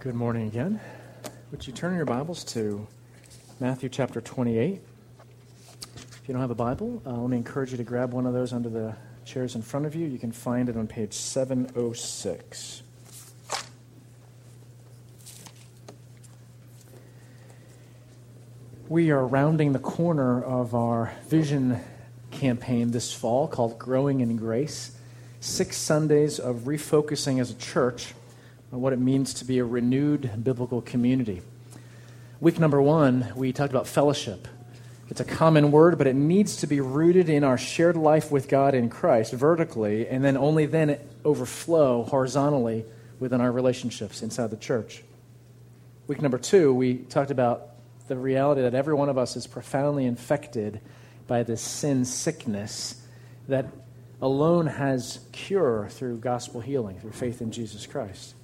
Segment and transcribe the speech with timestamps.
[0.00, 0.80] Good morning again.
[1.50, 2.86] Would you turn your Bibles to
[3.60, 4.80] Matthew chapter 28?
[5.94, 8.32] If you don't have a Bible, uh, let me encourage you to grab one of
[8.32, 10.06] those under the chairs in front of you.
[10.06, 12.82] You can find it on page 706.
[18.88, 21.78] We are rounding the corner of our vision
[22.30, 24.96] campaign this fall called Growing in Grace.
[25.40, 28.14] Six Sundays of refocusing as a church
[28.72, 31.42] on what it means to be a renewed biblical community.
[32.40, 34.48] Week number one, we talked about fellowship.
[35.08, 38.48] It's a common word, but it needs to be rooted in our shared life with
[38.48, 42.84] God in Christ vertically, and then only then overflow horizontally
[43.18, 45.02] within our relationships inside the church.
[46.06, 47.70] Week number two, we talked about
[48.06, 50.80] the reality that every one of us is profoundly infected
[51.26, 53.04] by this sin sickness
[53.48, 53.66] that
[54.22, 58.34] alone has cure through gospel healing, through faith in Jesus Christ.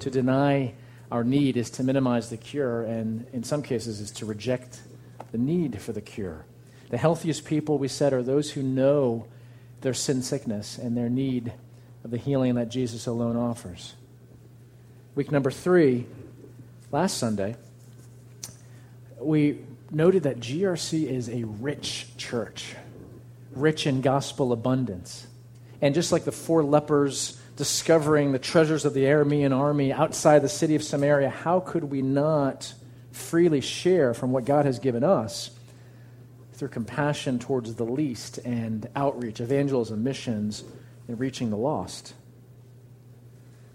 [0.00, 0.74] To deny
[1.10, 4.80] our need is to minimize the cure, and in some cases, is to reject
[5.32, 6.44] the need for the cure.
[6.90, 9.26] The healthiest people, we said, are those who know
[9.80, 11.52] their sin sickness and their need
[12.04, 13.94] of the healing that Jesus alone offers.
[15.14, 16.06] Week number three,
[16.92, 17.56] last Sunday,
[19.18, 22.74] we noted that GRC is a rich church,
[23.52, 25.26] rich in gospel abundance.
[25.80, 30.48] And just like the four lepers discovering the treasures of the Aramean army outside the
[30.48, 32.74] city of Samaria, how could we not
[33.12, 35.50] freely share from what God has given us
[36.52, 40.64] through compassion towards the least and outreach, evangelism, missions,
[41.08, 42.12] and reaching the lost?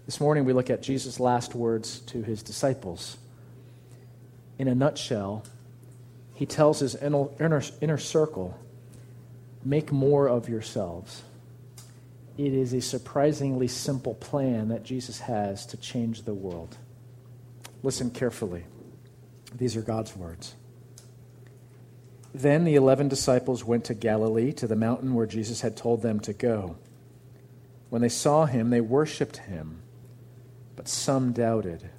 [0.06, 3.16] This morning we look at Jesus' last words to his disciples.
[4.58, 5.44] In a nutshell,
[6.34, 8.56] he tells his inner, inner, inner circle
[9.64, 11.22] make more of yourselves.
[12.38, 16.76] It is a surprisingly simple plan that Jesus has to change the world.
[17.82, 18.64] Listen carefully.
[19.54, 20.54] These are God's words.
[22.34, 26.20] Then the eleven disciples went to Galilee, to the mountain where Jesus had told them
[26.20, 26.76] to go.
[27.90, 29.82] When they saw him, they worshipped him,
[30.74, 31.90] but some doubted.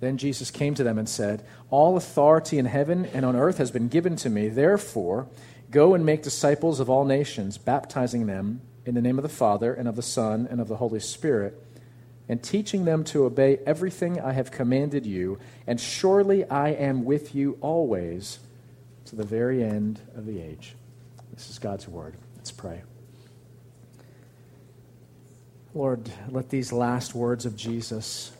[0.00, 3.70] Then Jesus came to them and said, All authority in heaven and on earth has
[3.70, 4.48] been given to me.
[4.48, 5.28] Therefore,
[5.70, 9.72] go and make disciples of all nations, baptizing them in the name of the Father,
[9.72, 11.62] and of the Son, and of the Holy Spirit,
[12.28, 15.38] and teaching them to obey everything I have commanded you.
[15.66, 18.38] And surely I am with you always
[19.06, 20.74] to the very end of the age.
[21.34, 22.14] This is God's word.
[22.36, 22.82] Let's pray.
[25.74, 28.32] Lord, let these last words of Jesus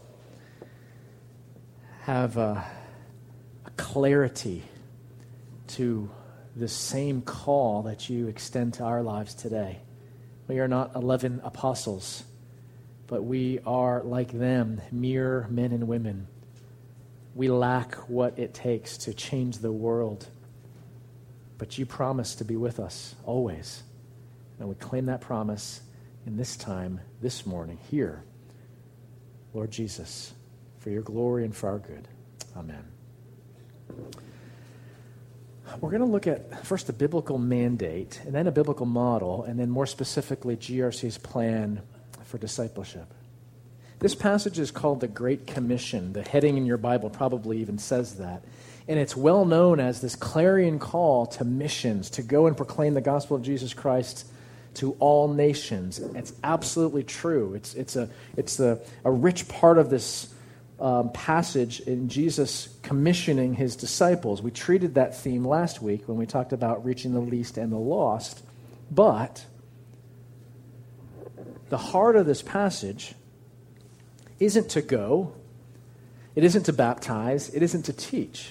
[2.02, 2.64] have a,
[3.64, 4.62] a clarity
[5.68, 6.10] to
[6.56, 9.78] the same call that you extend to our lives today.
[10.52, 12.24] We are not 11 apostles,
[13.06, 16.26] but we are like them, mere men and women.
[17.34, 20.26] We lack what it takes to change the world.
[21.56, 23.82] But you promise to be with us always.
[24.58, 25.80] And we claim that promise
[26.26, 28.22] in this time, this morning, here.
[29.54, 30.34] Lord Jesus,
[30.80, 32.06] for your glory and for our good.
[32.54, 32.84] Amen.
[35.80, 39.58] We're going to look at first a biblical mandate, and then a biblical model, and
[39.58, 41.82] then more specifically, GRC's plan
[42.24, 43.06] for discipleship.
[43.98, 46.12] This passage is called the Great Commission.
[46.12, 48.42] The heading in your Bible probably even says that.
[48.88, 53.00] And it's well known as this clarion call to missions, to go and proclaim the
[53.00, 54.26] gospel of Jesus Christ
[54.74, 56.00] to all nations.
[56.00, 57.54] It's absolutely true.
[57.54, 60.31] It's, it's, a, it's a, a rich part of this
[60.82, 64.42] um, passage in Jesus commissioning his disciples.
[64.42, 67.78] We treated that theme last week when we talked about reaching the least and the
[67.78, 68.42] lost.
[68.90, 69.46] But
[71.68, 73.14] the heart of this passage
[74.40, 75.32] isn't to go,
[76.34, 78.50] it isn't to baptize, it isn't to teach.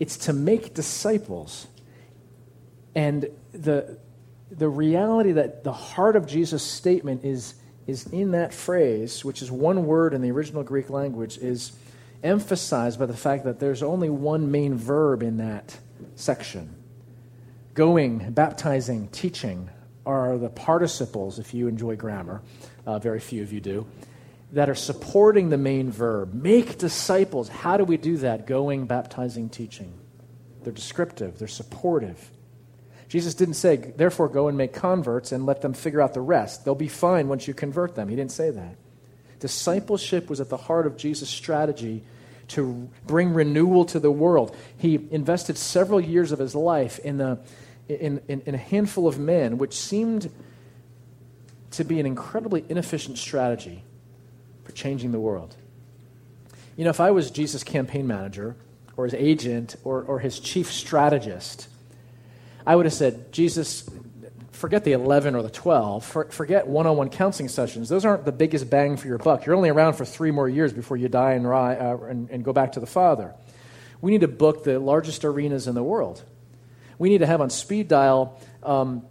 [0.00, 1.66] It's to make disciples.
[2.94, 3.98] And the,
[4.50, 7.54] the reality that the heart of Jesus' statement is
[7.86, 11.72] is in that phrase, which is one word in the original Greek language, is
[12.22, 15.78] emphasized by the fact that there's only one main verb in that
[16.14, 16.74] section.
[17.74, 19.68] Going, baptizing, teaching
[20.04, 22.42] are the participles, if you enjoy grammar.
[22.86, 23.86] Uh, very few of you do.
[24.52, 26.32] That are supporting the main verb.
[26.32, 27.48] Make disciples.
[27.48, 28.46] How do we do that?
[28.46, 29.92] Going, baptizing, teaching.
[30.62, 32.30] They're descriptive, they're supportive.
[33.08, 36.64] Jesus didn't say, therefore, go and make converts and let them figure out the rest.
[36.64, 38.08] They'll be fine once you convert them.
[38.08, 38.76] He didn't say that.
[39.38, 42.02] Discipleship was at the heart of Jesus' strategy
[42.48, 44.56] to bring renewal to the world.
[44.76, 47.38] He invested several years of his life in, the,
[47.88, 50.30] in, in, in a handful of men, which seemed
[51.72, 53.84] to be an incredibly inefficient strategy
[54.64, 55.54] for changing the world.
[56.76, 58.56] You know, if I was Jesus' campaign manager
[58.96, 61.68] or his agent or, or his chief strategist,
[62.66, 63.88] I would have said, Jesus,
[64.50, 66.04] forget the 11 or the 12.
[66.04, 67.88] For, forget one on one counseling sessions.
[67.88, 69.46] Those aren't the biggest bang for your buck.
[69.46, 72.52] You're only around for three more years before you die and, uh, and, and go
[72.52, 73.34] back to the Father.
[74.00, 76.22] We need to book the largest arenas in the world.
[76.98, 79.02] We need to have on speed dial um,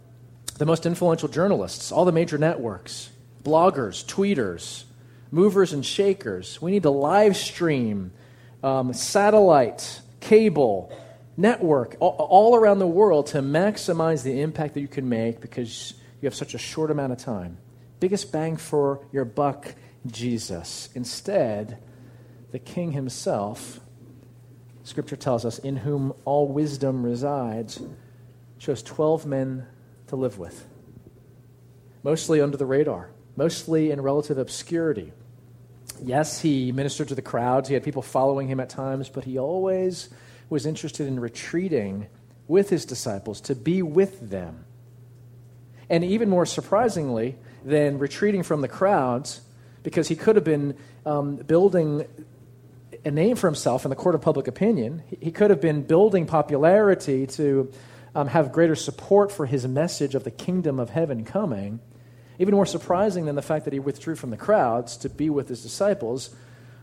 [0.58, 3.10] the most influential journalists, all the major networks,
[3.42, 4.84] bloggers, tweeters,
[5.30, 6.60] movers and shakers.
[6.60, 8.12] We need to live stream
[8.62, 10.92] um, satellite, cable,
[11.36, 16.26] network all, around the world to maximize the impact that you can make because you
[16.26, 17.58] have such a short amount of time.
[18.00, 19.74] Biggest bang for your buck,
[20.06, 20.88] Jesus.
[20.94, 21.78] Instead,
[22.52, 23.80] the king himself,
[24.84, 27.80] scripture tells us, in whom all wisdom resides,
[28.58, 29.66] chose 12 men
[30.06, 30.66] to live with,
[32.02, 35.12] mostly under the radar, mostly in relative obscurity.
[36.02, 39.38] Yes, he ministered to the crowds, he had people following him at times, but he
[39.38, 40.08] always
[40.48, 42.06] was interested in retreating
[42.48, 44.64] with his disciples to be with them.
[45.88, 49.40] And even more surprisingly than retreating from the crowds,
[49.82, 52.06] because he could have been um, building
[53.04, 56.26] a name for himself in the court of public opinion, he could have been building
[56.26, 57.70] popularity to
[58.14, 61.80] um, have greater support for his message of the kingdom of heaven coming.
[62.38, 65.48] Even more surprising than the fact that he withdrew from the crowds to be with
[65.48, 66.34] his disciples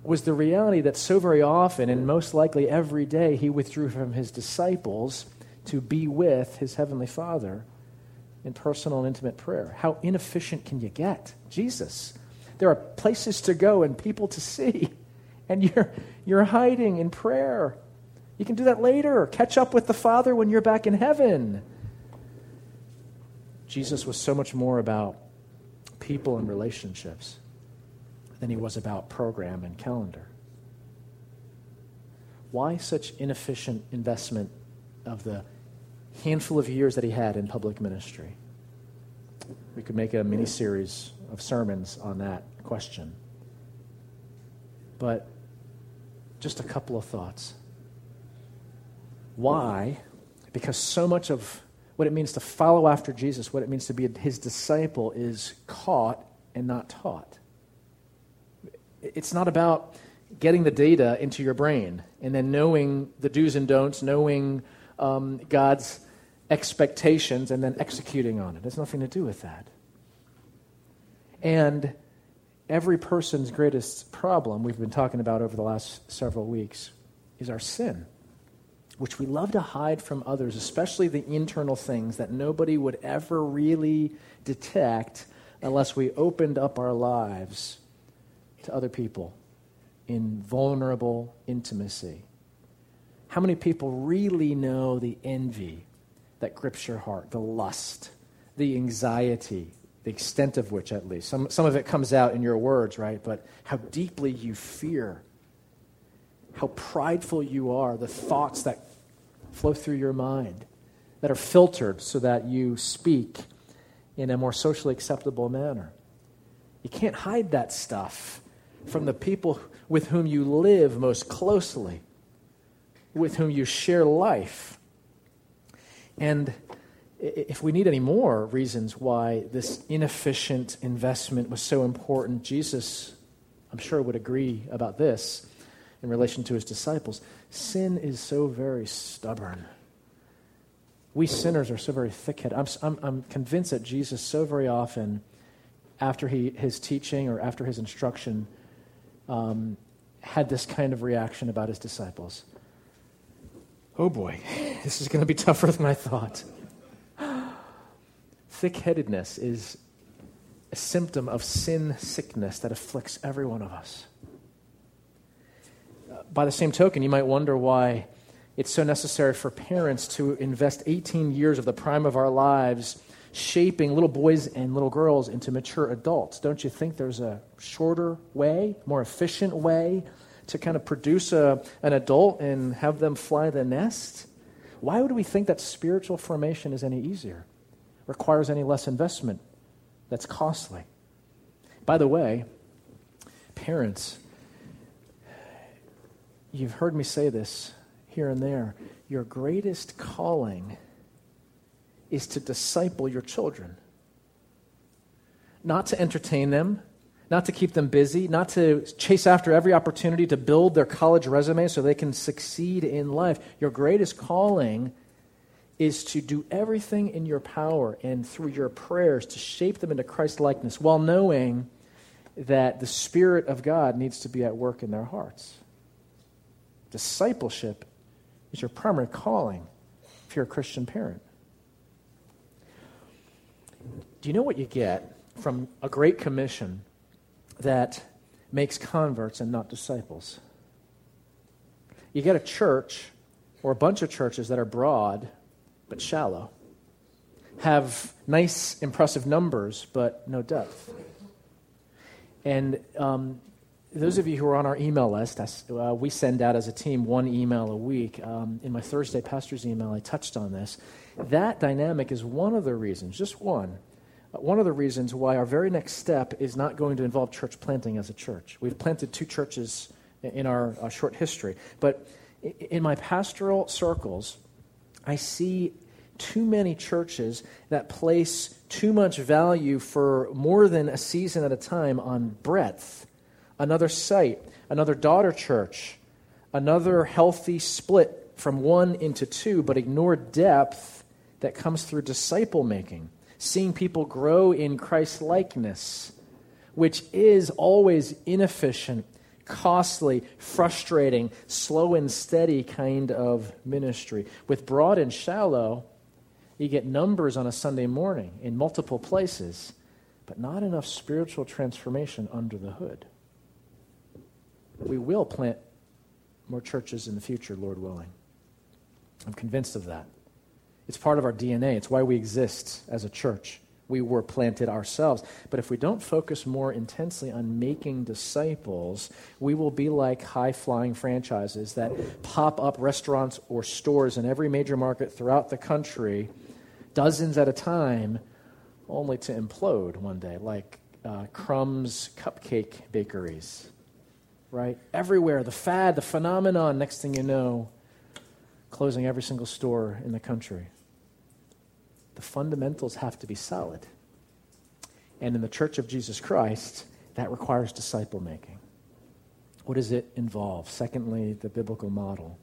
[0.03, 4.13] was the reality that so very often, and most likely every day, he withdrew from
[4.13, 5.25] his disciples
[5.65, 7.65] to be with his heavenly Father
[8.44, 9.75] in personal and intimate prayer.
[9.79, 11.33] How inefficient can you get?
[11.50, 12.13] Jesus.
[12.57, 14.89] There are places to go and people to see,
[15.50, 15.91] and you're,
[16.25, 17.77] you're hiding in prayer.
[18.38, 19.27] You can do that later.
[19.27, 21.61] Catch up with the Father when you're back in heaven.
[23.67, 25.15] Jesus was so much more about
[26.00, 27.39] people and relationships
[28.43, 30.27] than he was about program and calendar.
[32.51, 34.51] Why such inefficient investment
[35.05, 35.45] of the
[36.25, 38.35] handful of years that he had in public ministry?
[39.77, 43.13] We could make a mini series of sermons on that question.
[44.99, 45.25] But
[46.41, 47.53] just a couple of thoughts.
[49.37, 50.01] Why?
[50.51, 51.61] Because so much of
[51.95, 55.53] what it means to follow after Jesus, what it means to be his disciple, is
[55.65, 56.21] caught
[56.53, 57.39] and not taught.
[59.03, 59.95] It's not about
[60.39, 64.63] getting the data into your brain and then knowing the do's and don'ts, knowing
[65.00, 66.00] um, God's
[66.50, 68.59] expectations, and then executing on it.
[68.59, 69.67] It has nothing to do with that.
[71.41, 71.94] And
[72.69, 76.91] every person's greatest problem, we've been talking about over the last several weeks,
[77.39, 78.05] is our sin,
[78.97, 83.44] which we love to hide from others, especially the internal things that nobody would ever
[83.44, 84.11] really
[84.44, 85.25] detect
[85.61, 87.79] unless we opened up our lives
[88.63, 89.36] to other people
[90.07, 92.24] in vulnerable intimacy.
[93.27, 95.86] How many people really know the envy
[96.39, 98.12] that grips your heart, the lust,
[98.57, 99.71] the anxiety,
[100.04, 101.30] the extent of which, at least?
[101.30, 103.24] Some, some of it comes out in your words, right?
[103.24, 105.24] But how deeply you fear,
[106.54, 108.88] how prideful you are, the thoughts that
[109.51, 110.65] flow through your mind
[111.21, 113.39] that are filtered so that you speak
[114.18, 115.92] in a more socially acceptable manner.
[116.83, 118.42] You can't hide that stuff
[118.85, 119.59] from the people
[119.89, 122.01] with whom you live most closely,
[123.13, 124.77] with whom you share life.
[126.17, 126.53] And
[127.19, 133.13] if we need any more reasons why this inefficient investment was so important, Jesus,
[133.72, 135.46] I'm sure, would agree about this
[136.01, 137.22] in relation to his disciples.
[137.50, 139.65] Sin is so very stubborn.
[141.13, 142.57] We sinners are so very thick headed.
[142.57, 145.22] I'm, I'm, I'm convinced that Jesus, so very often,
[146.01, 148.48] after he, his teaching or after his instruction,
[149.30, 149.77] um,
[150.22, 152.44] had this kind of reaction about his disciples.
[153.98, 154.39] Oh boy,
[154.84, 156.44] this is going to be tougher than I thought.
[158.50, 159.77] Thick headedness is
[160.72, 164.08] a symptom of sin sickness that afflicts every one of us.
[166.12, 168.08] Uh, by the same token, you might wonder why
[168.58, 173.01] it's so necessary for parents to invest 18 years of the prime of our lives
[173.33, 176.39] shaping little boys and little girls into mature adults.
[176.39, 180.03] Don't you think there's a shorter way, more efficient way
[180.47, 184.27] to kind of produce a, an adult and have them fly the nest?
[184.81, 187.45] Why would we think that spiritual formation is any easier,
[188.05, 189.41] requires any less investment,
[190.09, 190.83] that's costly?
[191.85, 192.45] By the way,
[193.55, 194.19] parents,
[196.51, 197.73] you've heard me say this
[198.09, 198.75] here and there.
[199.09, 200.77] Your greatest calling
[202.13, 203.75] is to disciple your children.
[205.63, 206.79] Not to entertain them,
[207.32, 211.25] not to keep them busy, not to chase after every opportunity to build their college
[211.25, 213.39] resume so they can succeed in life.
[213.60, 214.93] Your greatest calling
[215.79, 220.03] is to do everything in your power and through your prayers to shape them into
[220.03, 221.67] Christ likeness while knowing
[222.38, 225.58] that the Spirit of God needs to be at work in their hearts.
[226.91, 227.86] Discipleship
[228.51, 229.65] is your primary calling
[230.27, 231.24] if you're a Christian parent.
[234.24, 236.86] Do you know what you get from a great commission
[237.60, 238.01] that
[238.53, 240.39] makes converts and not disciples?
[242.13, 243.10] You get a church
[243.63, 245.27] or a bunch of churches that are broad
[245.89, 246.51] but shallow,
[247.60, 250.89] have nice, impressive numbers but no depth.
[252.46, 253.42] And um,
[253.92, 256.72] those of you who are on our email list, uh, we send out as a
[256.72, 258.22] team one email a week.
[258.24, 260.77] Um, in my Thursday pastor's email, I touched on this.
[261.18, 263.80] That dynamic is one of the reasons, just one,
[264.41, 267.59] one of the reasons why our very next step is not going to involve church
[267.59, 268.57] planting as a church.
[268.59, 269.91] We've planted two churches
[270.23, 271.55] in our uh, short history.
[271.79, 272.07] But
[272.41, 274.37] in my pastoral circles,
[275.05, 275.73] I see
[276.17, 281.57] too many churches that place too much value for more than a season at a
[281.57, 283.05] time on breadth,
[283.59, 285.97] another site, another daughter church,
[286.53, 291.03] another healthy split from one into two, but ignore depth
[291.41, 293.09] that comes through disciple making,
[293.43, 296.13] seeing people grow in Christ likeness,
[296.75, 299.05] which is always inefficient,
[299.43, 304.25] costly, frustrating, slow and steady kind of ministry.
[304.47, 305.83] With broad and shallow,
[306.57, 309.73] you get numbers on a Sunday morning in multiple places,
[310.25, 313.05] but not enough spiritual transformation under the hood.
[314.79, 315.57] We will plant
[316.47, 318.09] more churches in the future, Lord willing.
[319.27, 320.05] I'm convinced of that.
[320.93, 321.75] It's part of our DNA.
[321.75, 323.59] It's why we exist as a church.
[323.88, 325.23] We were planted ourselves.
[325.50, 329.09] But if we don't focus more intensely on making disciples,
[329.39, 334.50] we will be like high flying franchises that pop up restaurants or stores in every
[334.50, 336.29] major market throughout the country
[336.93, 338.19] dozens at a time,
[338.88, 343.67] only to implode one day, like uh, Crumb's cupcake bakeries.
[344.51, 344.77] Right?
[344.93, 347.69] Everywhere, the fad, the phenomenon, next thing you know,
[348.69, 350.67] closing every single store in the country.
[352.15, 353.88] The fundamentals have to be solid.
[355.22, 358.60] And in the Church of Jesus Christ, that requires disciple making.
[359.65, 360.70] What does it involve?
[360.70, 362.38] Secondly, the biblical model.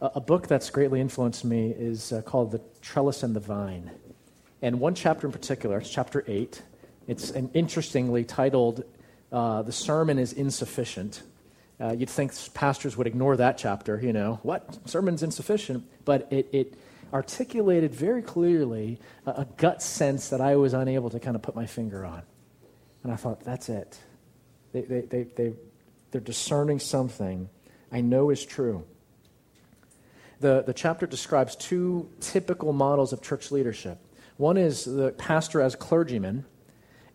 [0.00, 3.90] A, book that's greatly influenced me is uh, called The Trellis and the Vine.
[4.60, 6.60] And one chapter in particular, it's chapter 8.
[7.06, 8.84] It's an interestingly titled,
[9.30, 11.22] uh, The Sermon is Insufficient.
[11.80, 14.78] Uh, you'd think pastors would ignore that chapter, you know, what?
[14.88, 15.84] Sermon's insufficient.
[16.04, 16.74] But it, it
[17.12, 21.54] articulated very clearly a, a gut sense that I was unable to kind of put
[21.54, 22.22] my finger on.
[23.02, 23.98] And I thought, that's it.
[24.72, 25.52] They, they, they, they,
[26.10, 27.48] they're discerning something
[27.90, 28.84] I know is true
[30.42, 33.98] the, the chapter describes two typical models of church leadership.
[34.36, 36.44] One is the pastor as clergyman,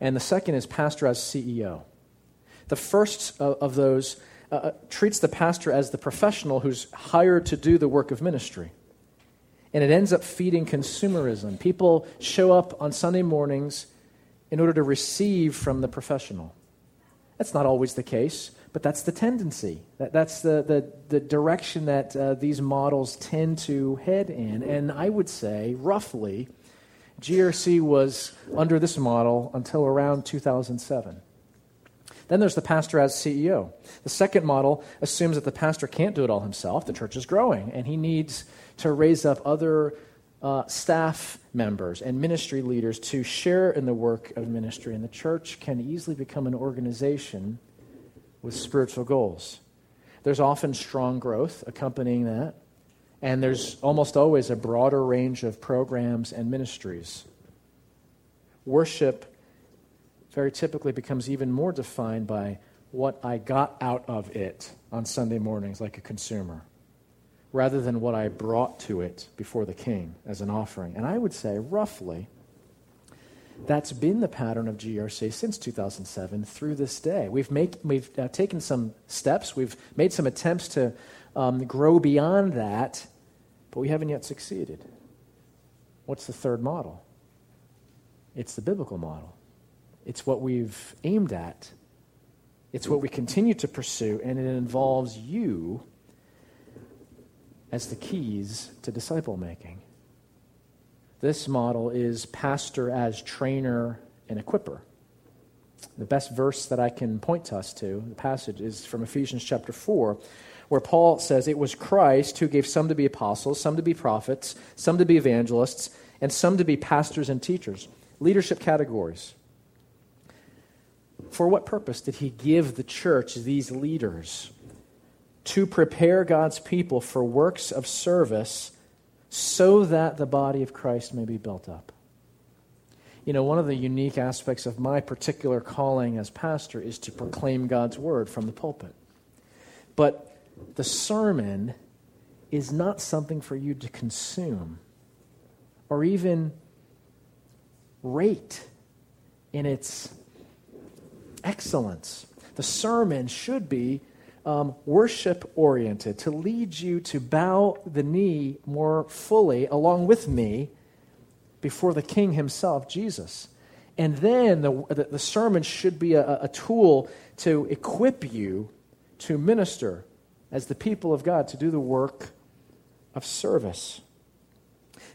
[0.01, 1.83] and the second is pastor as CEO.
[2.69, 4.19] The first of, of those
[4.51, 8.21] uh, uh, treats the pastor as the professional who's hired to do the work of
[8.21, 8.71] ministry.
[9.73, 11.59] And it ends up feeding consumerism.
[11.59, 13.87] People show up on Sunday mornings
[14.49, 16.55] in order to receive from the professional.
[17.37, 18.51] That's not always the case.
[18.77, 19.81] But that's the tendency.
[19.97, 24.61] That, that's the, the, the direction that uh, these models tend to head in.
[24.61, 26.47] And I would say, roughly,
[27.19, 31.21] GRC was under this model until around 2007.
[32.27, 33.71] Then there's the pastor as CEO.
[34.03, 36.85] The second model assumes that the pastor can't do it all himself.
[36.85, 38.43] The church is growing, and he needs
[38.77, 39.93] to raise up other
[40.41, 44.93] uh, staff members and ministry leaders to share in the work of ministry.
[44.93, 47.59] And the church can easily become an organization
[48.41, 49.59] with spiritual goals.
[50.23, 52.55] There's often strong growth accompanying that,
[53.21, 57.25] and there's almost always a broader range of programs and ministries.
[58.65, 59.33] Worship
[60.31, 62.59] very typically becomes even more defined by
[62.91, 66.61] what I got out of it on Sunday mornings like a consumer,
[67.57, 70.95] rather than what I brought to it before the king as an offering.
[70.95, 72.27] And I would say, roughly,
[73.65, 77.27] that's been the pattern of GRC since 2007 through this day.
[77.29, 80.93] We've, make, we've uh, taken some steps, we've made some attempts to
[81.35, 83.07] um, grow beyond that,
[83.71, 84.85] but we haven't yet succeeded.
[86.05, 87.03] What's the third model?
[88.35, 89.35] It's the biblical model.
[90.05, 91.71] It's what we've aimed at.
[92.71, 95.83] It's what we continue to pursue, and it involves you
[97.71, 99.81] as the keys to disciple making.
[101.19, 104.79] This model is pastor as trainer and equiper.
[105.97, 109.43] The best verse that I can point to us to, the passage, is from Ephesians
[109.43, 110.17] chapter 4,
[110.69, 113.93] where Paul says, It was Christ who gave some to be apostles, some to be
[113.93, 115.89] prophets, some to be evangelists,
[116.21, 117.87] and some to be pastors and teachers.
[118.19, 119.33] Leadership categories.
[121.31, 124.51] For what purpose did he give the church these leaders?
[125.47, 128.71] To prepare God's people for works of service
[129.29, 131.91] so that the body of Christ may be built up.
[133.25, 137.11] You know, one of the unique aspects of my particular calling as pastor is to
[137.11, 138.93] proclaim God's word from the pulpit.
[139.95, 140.37] But
[140.75, 141.73] the sermon
[142.51, 144.79] is not something for you to consume
[145.89, 146.53] or even
[148.03, 148.65] rate
[149.51, 150.13] in its
[151.43, 152.27] excellence.
[152.55, 154.01] The sermon should be
[154.47, 160.69] um, worship oriented, to lead you to bow the knee more fully along with me
[161.59, 163.49] before the King himself, Jesus.
[163.97, 168.69] And then the, the, sermon should be a, a tool to equip you
[169.19, 170.05] to minister
[170.49, 172.29] as the people of God, to do the work
[173.15, 173.99] of service.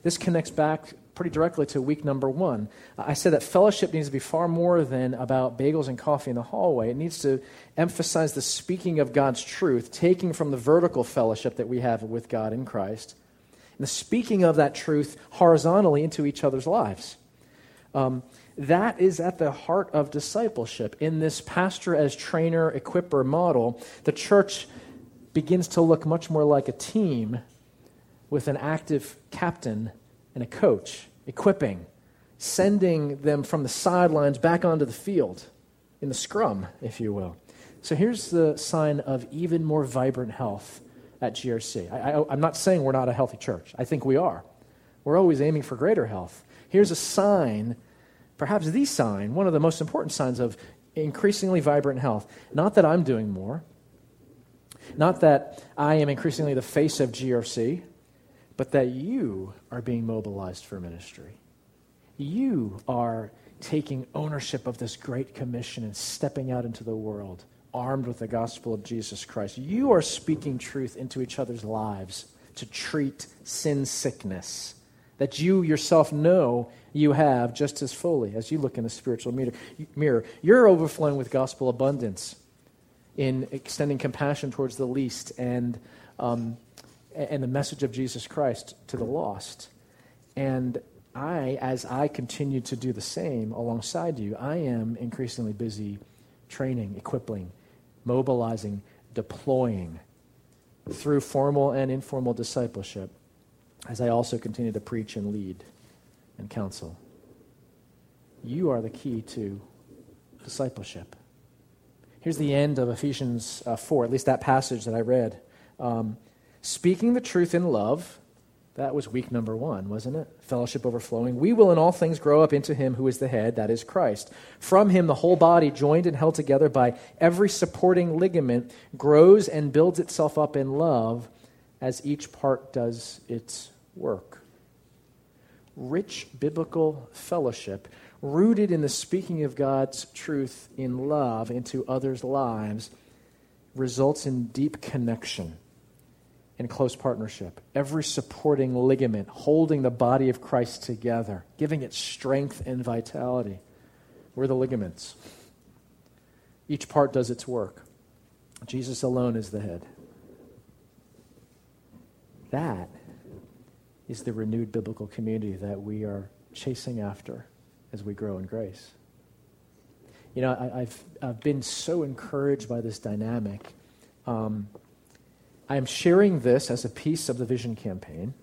[0.02, 2.68] This connects back pretty directly to week number one.
[2.98, 6.34] I said that fellowship needs to be far more than about bagels and coffee in
[6.34, 6.90] the hallway.
[6.90, 7.40] It needs to
[7.76, 12.28] emphasize the speaking of God's truth, taking from the vertical fellowship that we have with
[12.28, 13.14] God in Christ,
[13.52, 17.16] and the speaking of that truth horizontally into each other's lives.
[17.94, 18.24] Um,
[18.58, 20.96] that is at the heart of discipleship.
[20.98, 24.66] In this pastor as trainer, equiper model, the church
[25.34, 27.38] begins to look much more like a team
[28.28, 29.92] with an active captain
[30.34, 31.86] and a coach, equipping,
[32.38, 35.44] sending them from the sidelines back onto the field
[36.00, 37.36] in the scrum, if you will.
[37.82, 40.80] So here's the sign of even more vibrant health
[41.20, 41.92] at GRC.
[41.92, 43.74] I, am not saying we're not a healthy church.
[43.78, 44.44] I think we are.
[45.04, 46.44] We're always aiming for greater health.
[46.68, 47.76] Here's a sign,
[48.38, 50.56] perhaps the sign, one of the most important signs of
[50.94, 52.26] increasingly vibrant health.
[52.52, 53.64] Not that I'm doing more,
[54.96, 57.82] not that I am increasingly the face of GRC,
[58.56, 61.38] but that you are being mobilized for ministry.
[62.16, 68.06] You are taking ownership of this great commission and stepping out into the world armed
[68.06, 69.56] with the gospel of Jesus Christ.
[69.56, 74.74] You are speaking truth into each other's lives to treat sin sickness
[75.18, 79.32] that you yourself know you have just as fully as you look in the spiritual
[79.94, 80.24] mirror.
[80.42, 82.36] You're overflowing with gospel abundance
[83.16, 85.78] in extending compassion towards the least and
[86.18, 86.56] um,
[87.14, 89.68] and the message of Jesus Christ to the lost.
[90.36, 90.80] And
[91.14, 95.98] I, as I continue to do the same alongside you, I am increasingly busy
[96.48, 97.52] training, equipping,
[98.04, 98.82] mobilizing,
[99.14, 100.00] deploying
[100.90, 103.10] through formal and informal discipleship
[103.88, 105.64] as I also continue to preach and lead
[106.38, 106.98] and counsel.
[108.44, 109.60] You are the key to
[110.44, 111.14] discipleship.
[112.20, 115.40] Here's the end of Ephesians uh, 4, at least that passage that I read.
[115.80, 116.16] Um,
[116.62, 118.20] Speaking the truth in love,
[118.76, 120.28] that was week number one, wasn't it?
[120.40, 121.38] Fellowship overflowing.
[121.38, 123.82] We will in all things grow up into him who is the head, that is
[123.84, 124.32] Christ.
[124.60, 129.72] From him, the whole body, joined and held together by every supporting ligament, grows and
[129.72, 131.28] builds itself up in love
[131.80, 134.42] as each part does its work.
[135.76, 137.88] Rich biblical fellowship,
[138.22, 142.90] rooted in the speaking of God's truth in love into others' lives,
[143.74, 145.58] results in deep connection
[146.62, 152.62] in close partnership, every supporting ligament holding the body of Christ together, giving it strength
[152.64, 153.58] and vitality.
[154.36, 155.16] We're the ligaments.
[156.68, 157.84] Each part does its work.
[158.64, 159.84] Jesus alone is the head.
[162.50, 162.88] That
[164.08, 167.46] is the renewed biblical community that we are chasing after
[167.92, 168.92] as we grow in grace.
[170.36, 173.74] You know, I, have I've been so encouraged by this dynamic.
[174.28, 174.68] Um,
[175.68, 178.34] I am sharing this as a piece of the Vision campaign.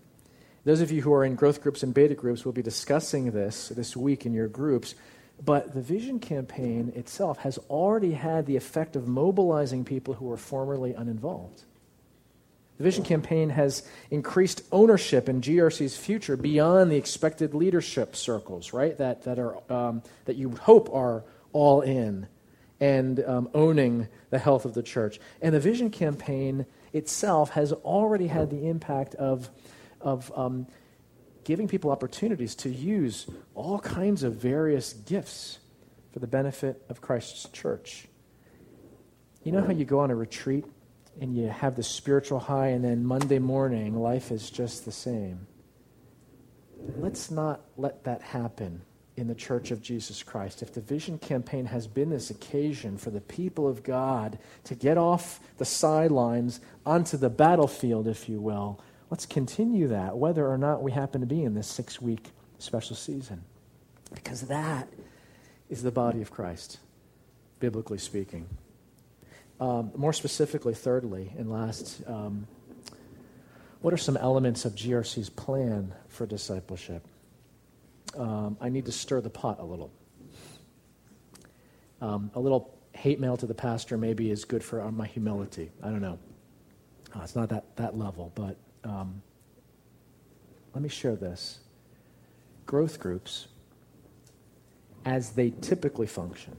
[0.66, 3.70] Those of you who are in growth groups and beta groups will be discussing this
[3.70, 4.96] this week in your groups.
[5.44, 10.38] But the Vision campaign itself has already had the effect of mobilizing people who were
[10.38, 11.64] formerly uninvolved.
[12.78, 18.98] The Vision campaign has increased ownership in GRC's future beyond the expected leadership circles, right?
[18.98, 22.28] That, that, are, um, that you hope are all in
[22.80, 25.20] and um, owning the health of the church.
[25.42, 29.50] And the Vision campaign itself has already had the impact of,
[30.02, 30.68] of um,
[31.44, 35.60] giving people opportunities to use all kinds of various gifts
[36.12, 38.08] for the benefit of Christ's church.
[39.44, 40.66] You know how you go on a retreat
[41.20, 45.48] and you have the spiritual high, and then Monday morning, life is just the same.
[46.98, 48.84] Let's not let that happen
[49.20, 53.10] in the church of Jesus Christ, if the vision campaign has been this occasion for
[53.10, 58.82] the people of God to get off the sidelines onto the battlefield, if you will,
[59.10, 62.28] let's continue that, whether or not we happen to be in this six week
[62.58, 63.44] special season.
[64.14, 64.88] Because that
[65.70, 66.80] is the body of Christ,
[67.60, 68.48] biblically speaking.
[69.60, 72.48] Um, more specifically, thirdly, and last, um,
[73.82, 77.06] what are some elements of GRC's plan for discipleship?
[78.18, 79.92] Um, I need to stir the pot a little.
[82.02, 85.72] Um, a little hate mail to the pastor maybe is good for my humility.
[85.84, 86.20] I don't know.
[87.16, 89.22] Uh, it's not that, that level, but um,
[90.74, 91.60] let me share this.
[92.66, 93.48] Growth groups,
[95.06, 96.56] as they typically function,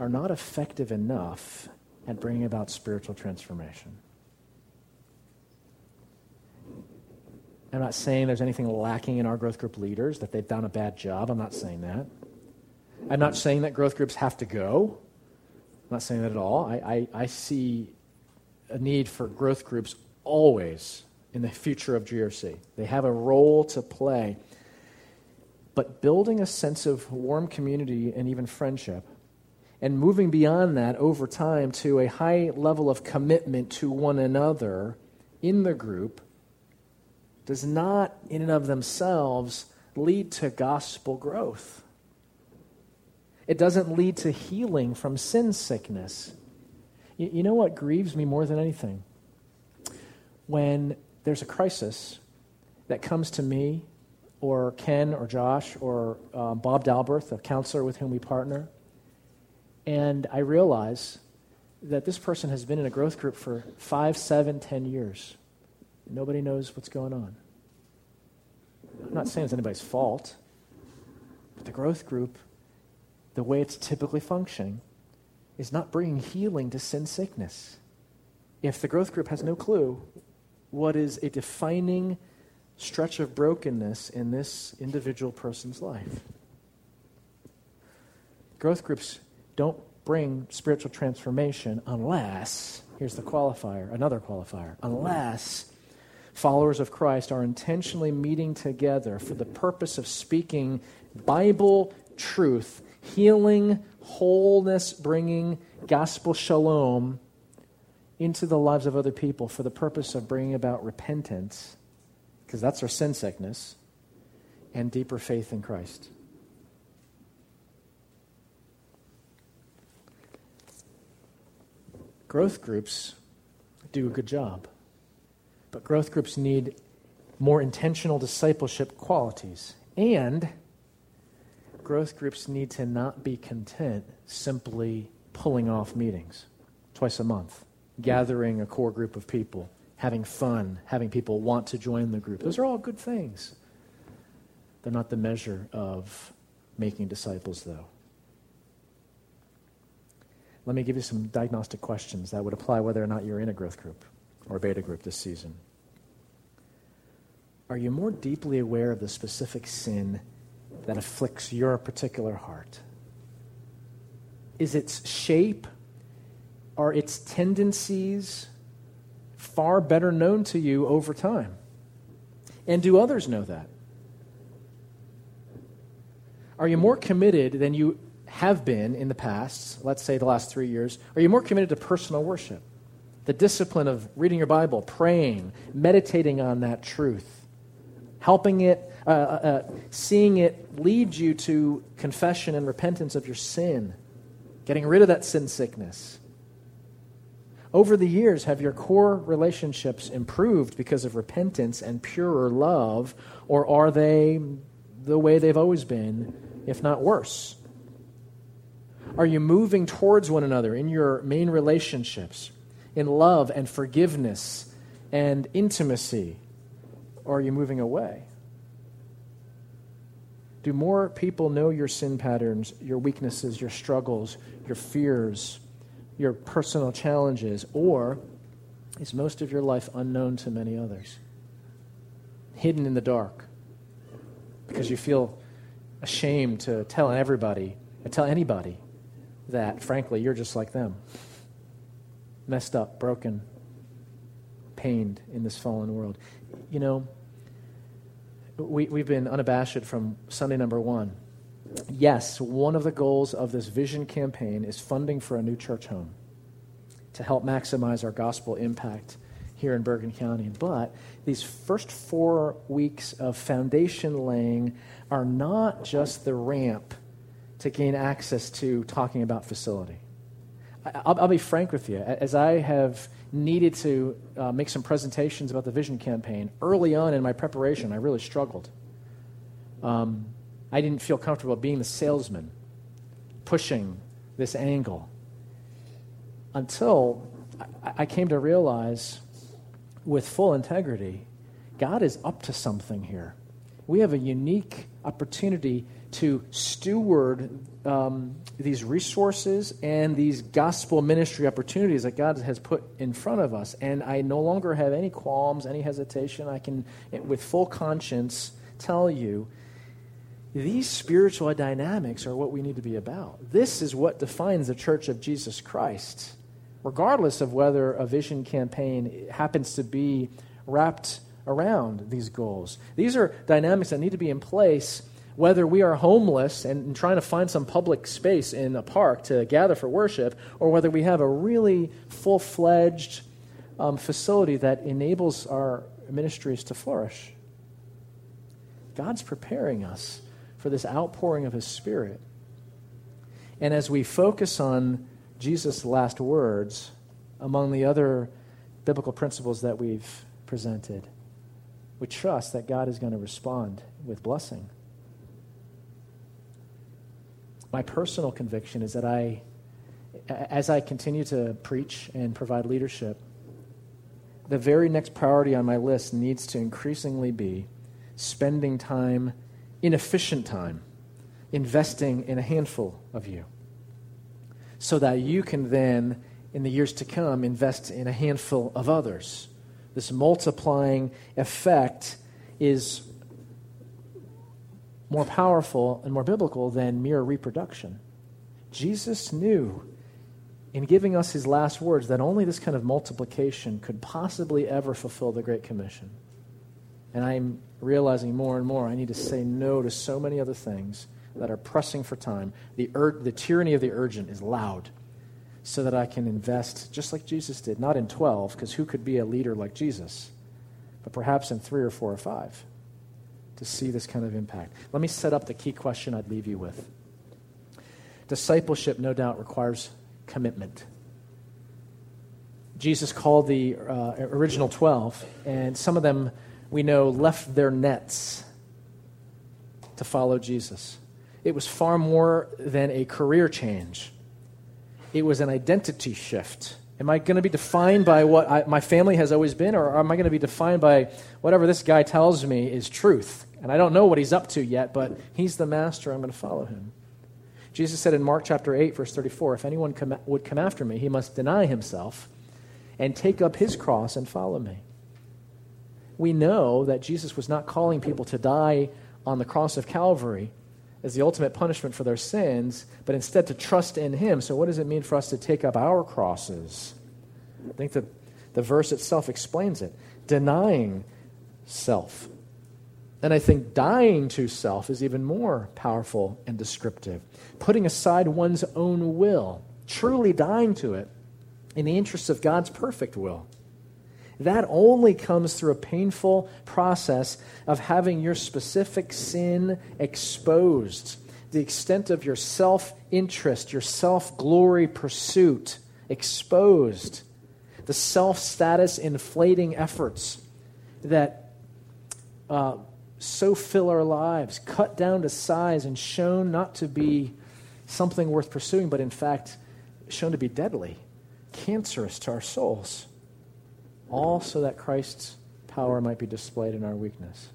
[0.00, 1.68] are not effective enough
[2.06, 3.96] at bringing about spiritual transformation.
[7.74, 10.68] I'm not saying there's anything lacking in our growth group leaders, that they've done a
[10.68, 11.28] bad job.
[11.28, 12.06] I'm not saying that.
[13.10, 14.98] I'm not saying that growth groups have to go.
[15.82, 16.66] I'm not saying that at all.
[16.66, 17.90] I, I, I see
[18.70, 22.56] a need for growth groups always in the future of GRC.
[22.76, 24.36] They have a role to play.
[25.74, 29.04] But building a sense of warm community and even friendship,
[29.82, 34.96] and moving beyond that over time to a high level of commitment to one another
[35.42, 36.20] in the group
[37.46, 41.82] does not, in and of themselves, lead to gospel growth.
[43.46, 46.32] It doesn't lead to healing from sin sickness.
[47.16, 49.04] You, you, know what grieves me more than anything?
[50.46, 52.18] When there's a crisis
[52.88, 53.82] that comes to me,
[54.40, 58.68] or Ken, or Josh, or um, Bob Dalberth, a counselor with whom we partner,
[59.86, 61.18] and I realize
[61.82, 65.36] that this person has been in a growth group for five, seven, ten years.
[66.08, 67.36] Nobody knows what's going on.
[69.06, 70.36] I'm not saying it's anybody's fault,
[71.56, 72.38] but the growth group,
[73.34, 74.80] the way it's typically functioning,
[75.58, 77.78] is not bringing healing to sin sickness.
[78.62, 80.02] If the growth group has no clue
[80.70, 82.18] what is a defining
[82.76, 86.20] stretch of brokenness in this individual person's life,
[88.58, 89.20] growth groups
[89.56, 95.70] don't bring spiritual transformation unless, here's the qualifier, another qualifier, unless
[96.34, 100.80] followers of Christ are intentionally meeting together for the purpose of speaking
[101.24, 107.20] Bible truth, healing, wholeness, bringing gospel shalom
[108.18, 111.76] into the lives of other people for the purpose of bringing about repentance,
[112.46, 113.76] because that's our sin sickness,
[114.72, 116.08] and deeper faith in Christ.
[122.26, 123.14] Growth groups
[123.92, 124.66] do a good job.
[125.74, 126.76] But growth groups need
[127.40, 129.74] more intentional discipleship qualities.
[129.96, 130.48] And
[131.82, 136.46] growth groups need to not be content simply pulling off meetings
[136.94, 137.64] twice a month,
[138.00, 142.44] gathering a core group of people, having fun, having people want to join the group.
[142.44, 143.56] Those are all good things.
[144.82, 146.32] They're not the measure of
[146.78, 147.86] making disciples, though.
[150.66, 153.48] Let me give you some diagnostic questions that would apply whether or not you're in
[153.48, 154.04] a growth group
[154.48, 155.54] or beta group this season?
[157.70, 160.20] Are you more deeply aware of the specific sin
[160.86, 162.80] that afflicts your particular heart?
[164.58, 165.66] Is its shape
[166.76, 168.46] or its tendencies
[169.36, 171.56] far better known to you over time?
[172.66, 173.68] And do others know that?
[176.58, 180.50] Are you more committed than you have been in the past, let's say the last
[180.50, 180.98] three years?
[181.16, 182.62] Are you more committed to personal worship?
[183.24, 187.46] The discipline of reading your Bible, praying, meditating on that truth,
[188.20, 193.34] helping it, uh, uh, uh, seeing it lead you to confession and repentance of your
[193.34, 193.94] sin,
[194.66, 196.18] getting rid of that sin sickness.
[197.72, 203.14] Over the years, have your core relationships improved because of repentance and purer love,
[203.48, 204.40] or are they
[205.02, 207.56] the way they've always been, if not worse?
[209.18, 212.52] Are you moving towards one another in your main relationships?
[212.94, 214.72] In love and forgiveness
[215.12, 216.36] and intimacy?
[217.24, 218.22] Or are you moving away?
[220.62, 225.60] Do more people know your sin patterns, your weaknesses, your struggles, your fears,
[226.16, 227.66] your personal challenges?
[227.74, 228.18] Or
[229.00, 231.18] is most of your life unknown to many others?
[232.54, 233.44] Hidden in the dark
[234.66, 235.38] because you feel
[236.00, 237.76] ashamed to tell everybody,
[238.10, 238.78] tell anybody
[239.48, 240.96] that, frankly, you're just like them
[242.46, 243.42] messed up, broken,
[244.76, 246.18] pained in this fallen world.
[246.70, 247.08] You know,
[248.56, 251.16] we, we've been unabashed from Sunday number one.
[251.90, 255.86] Yes, one of the goals of this vision campaign is funding for a new church
[255.86, 256.14] home
[257.14, 259.16] to help maximize our gospel impact
[259.56, 260.50] here in Bergen County.
[260.58, 264.76] But these first four weeks of foundation laying
[265.10, 266.94] are not just the ramp
[267.60, 269.98] to gain access to talking about facility.
[270.84, 271.98] I'll, I'll be frank with you.
[271.98, 277.14] As I have needed to uh, make some presentations about the vision campaign, early on
[277.14, 278.68] in my preparation, I really struggled.
[279.82, 280.26] Um,
[280.70, 282.50] I didn't feel comfortable being the salesman,
[283.44, 284.00] pushing
[284.36, 285.08] this angle,
[286.52, 287.26] until
[287.82, 289.20] I, I came to realize
[290.04, 291.26] with full integrity
[291.78, 293.34] God is up to something here.
[293.86, 302.04] We have a unique opportunity to steward um, these resources and these gospel ministry opportunities
[302.04, 303.74] that God has put in front of us.
[303.74, 306.48] And I no longer have any qualms, any hesitation.
[306.48, 309.48] I can, with full conscience, tell you
[310.54, 313.50] these spiritual dynamics are what we need to be about.
[313.50, 316.34] This is what defines the church of Jesus Christ,
[316.84, 320.30] regardless of whether a vision campaign happens to be
[320.68, 322.78] wrapped around these goals.
[322.94, 325.02] These are dynamics that need to be in place
[325.36, 329.44] whether we are homeless and trying to find some public space in a park to
[329.44, 333.22] gather for worship, or whether we have a really full fledged
[333.78, 337.32] um, facility that enables our ministries to flourish.
[338.94, 340.20] God's preparing us
[340.56, 342.20] for this outpouring of His Spirit.
[343.60, 345.06] And as we focus on
[345.38, 346.92] Jesus' last words,
[347.40, 348.30] among the other
[348.84, 351.08] biblical principles that we've presented,
[351.98, 354.70] we trust that God is going to respond with blessing.
[357.74, 359.42] My personal conviction is that I,
[360.28, 363.20] as I continue to preach and provide leadership,
[364.48, 367.66] the very next priority on my list needs to increasingly be
[368.14, 369.32] spending time,
[369.82, 370.84] inefficient time,
[371.50, 373.44] investing in a handful of you
[374.78, 378.88] so that you can then, in the years to come, invest in a handful of
[378.88, 379.48] others.
[379.96, 382.18] This multiplying effect
[382.60, 383.00] is
[385.10, 388.00] more powerful and more biblical than mere reproduction.
[388.70, 389.88] Jesus knew
[390.72, 394.94] in giving us his last words that only this kind of multiplication could possibly ever
[394.94, 396.10] fulfill the Great Commission.
[397.12, 400.54] And I'm realizing more and more I need to say no to so many other
[400.54, 402.52] things that are pressing for time.
[402.76, 404.90] The, ur- the tyranny of the urgent is loud
[405.62, 409.04] so that I can invest just like Jesus did, not in 12, because who could
[409.04, 410.30] be a leader like Jesus,
[411.02, 412.64] but perhaps in three or four or five
[413.64, 414.74] to see this kind of impact.
[414.92, 416.88] Let me set up the key question I'd leave you with.
[418.28, 419.90] Discipleship, no doubt, requires
[420.26, 420.84] commitment.
[422.78, 426.30] Jesus called the uh, original 12, and some of them
[426.70, 428.44] we know left their nets
[429.96, 430.98] to follow Jesus.
[431.44, 434.10] It was far more than a career change
[435.14, 436.76] it was an identity shift.
[437.00, 439.96] Am I going to be defined by what I, my family has always been, or
[439.96, 441.04] am I going to be defined by
[441.40, 443.46] whatever this guy tells me is truth?
[443.64, 446.12] And I don't know what he's up to yet, but he's the master.
[446.12, 446.92] I'm going to follow him.
[447.72, 450.98] Jesus said in Mark chapter 8, verse 34 If anyone come, would come after me,
[450.98, 452.28] he must deny himself
[452.98, 454.80] and take up his cross and follow me.
[456.18, 458.90] We know that Jesus was not calling people to die
[459.26, 460.50] on the cross of Calvary
[461.02, 464.42] as the ultimate punishment for their sins, but instead to trust in Him.
[464.42, 466.92] So, what does it mean for us to take up our crosses?
[467.66, 468.04] I think that
[468.52, 469.94] the verse itself explains it
[470.26, 471.04] denying
[471.64, 472.28] self.
[473.24, 477.22] And I think dying to self is even more powerful and descriptive.
[477.58, 481.08] Putting aside one's own will, truly dying to it
[481.74, 483.46] in the interest of God's perfect will.
[484.40, 491.16] That only comes through a painful process of having your specific sin exposed,
[491.50, 495.78] the extent of your self interest, your self glory pursuit
[496.10, 497.22] exposed,
[497.86, 500.42] the self status inflating efforts
[501.02, 501.52] that
[502.50, 502.76] uh,
[503.24, 507.34] so fill our lives, cut down to size and shown not to be
[507.86, 509.56] something worth pursuing, but in fact
[510.08, 510.98] shown to be deadly,
[511.52, 513.06] cancerous to our souls
[514.08, 517.48] all so that Christ's power might be displayed in our weakness.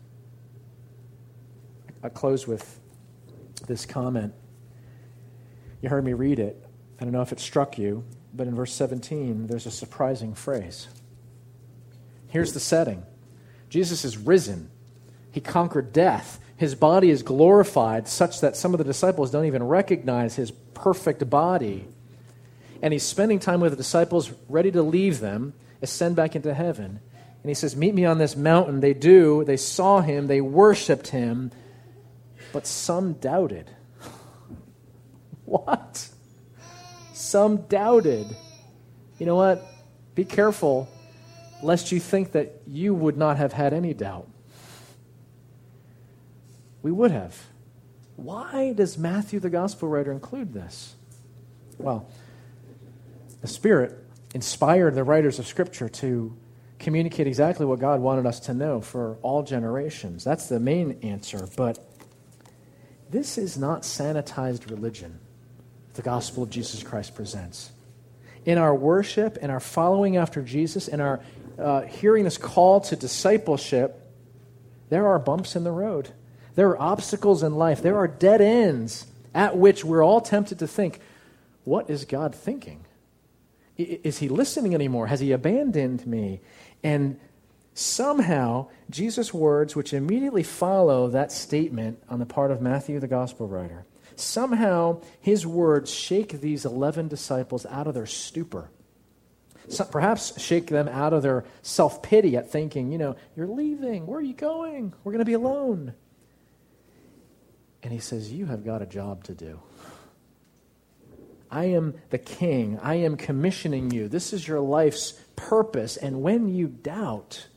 [2.04, 2.80] I close with
[3.68, 4.34] this comment.
[5.82, 6.62] You heard me read it.
[7.00, 8.04] I don't know if it struck you,
[8.34, 10.88] but in verse 17, there's a surprising phrase.
[12.28, 13.04] Here's the setting
[13.70, 14.70] Jesus is risen,
[15.40, 16.38] he conquered death.
[16.58, 21.30] His body is glorified such that some of the disciples don't even recognize his perfect
[21.30, 21.88] body.
[22.82, 27.00] And he's spending time with the disciples, ready to leave them ascend back into heaven.
[27.42, 28.82] And he says, Meet me on this mountain.
[28.82, 29.46] They do.
[29.46, 30.28] They saw him.
[30.28, 31.52] They worshiped him.
[32.52, 33.72] But some doubted.
[35.46, 36.10] what?
[37.14, 38.28] Some doubted.
[39.20, 39.66] You know what?
[40.16, 40.90] Be careful
[41.64, 44.28] lest you think that you would not have had any doubt.
[46.82, 47.48] We would have.
[48.16, 50.96] Why does Matthew, the gospel writer, include this?
[51.78, 52.10] Well,
[53.42, 53.98] the Spirit
[54.34, 56.36] inspired the writers of Scripture to
[56.80, 60.24] communicate exactly what God wanted us to know for all generations.
[60.24, 61.48] That's the main answer.
[61.56, 61.80] But
[63.10, 65.20] this is not sanitized religion,
[65.94, 67.72] the gospel of Jesus Christ presents.
[68.46, 71.20] In our worship, in our following after Jesus, in our
[71.58, 74.00] uh, hearing this call to discipleship,
[74.90, 76.10] there are bumps in the road.
[76.60, 77.82] There are obstacles in life.
[77.82, 81.00] There are dead ends at which we're all tempted to think,
[81.64, 82.84] what is God thinking?
[83.78, 85.08] Is he listening anymore?
[85.08, 86.42] Has he abandoned me?
[86.84, 87.18] And
[87.76, 93.48] somehow, Jesus' words, which immediately follow that statement on the part of Matthew, the gospel
[93.48, 93.86] writer,
[94.18, 98.70] somehow his words shake these 11 disciples out of their stupor.
[99.92, 104.06] Perhaps shake them out of their self pity at thinking, you know, you're leaving.
[104.06, 104.92] Where are you going?
[105.06, 105.94] We're going to be alone.
[107.84, 109.60] And he says, You have got a job to do.
[111.52, 112.80] I am the king.
[112.82, 114.08] I am commissioning you.
[114.08, 115.98] This is your life's purpose.
[115.98, 117.48] And when you doubt,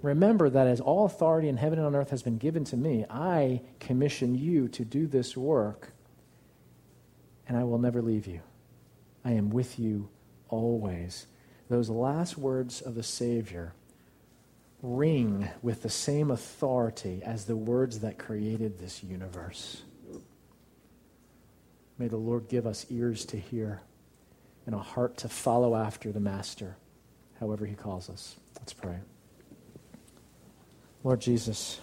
[0.00, 3.04] remember that as all authority in heaven and on earth has been given to me,
[3.10, 5.92] I commission you to do this work,
[7.46, 8.40] and I will never leave you.
[9.22, 10.08] I am with you
[10.48, 11.26] always.
[11.68, 13.74] Those last words of the Savior
[14.82, 19.82] ring with the same authority as the words that created this universe.
[21.98, 23.82] May the Lord give us ears to hear
[24.64, 26.76] and a heart to follow after the Master,
[27.38, 28.36] however he calls us.
[28.58, 28.96] Let's pray.
[31.04, 31.80] Lord Jesus,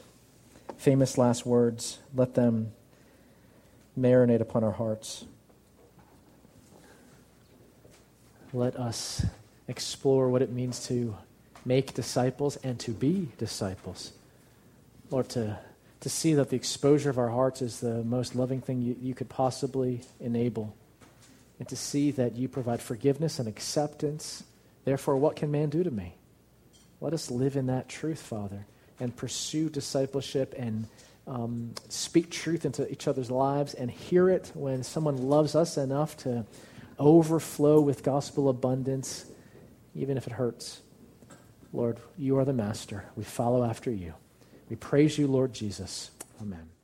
[0.78, 2.72] famous last words, let them
[3.98, 5.26] marinate upon our hearts.
[8.54, 9.26] Let us
[9.68, 11.16] explore what it means to
[11.68, 14.14] make disciples and to be disciples.
[15.12, 15.60] Lord, to
[16.00, 19.16] to see that the exposure of our hearts is the most loving thing you, you
[19.16, 20.76] could possibly enable,
[21.60, 24.44] and to see that you provide forgiveness and acceptance.
[24.86, 26.14] Therefore, what can man do to me?
[27.02, 28.66] Let us live in that truth, Father,
[29.00, 30.88] and pursue discipleship and
[31.26, 36.16] um, speak truth into each other's lives and hear it when someone loves us enough
[36.18, 36.46] to
[37.00, 39.26] overflow with gospel abundance,
[39.96, 40.82] even if it hurts.
[41.74, 43.06] Lord, you are the master.
[43.16, 44.14] We follow after you.
[44.70, 46.12] We praise you, Lord Jesus.
[46.42, 46.77] Amen.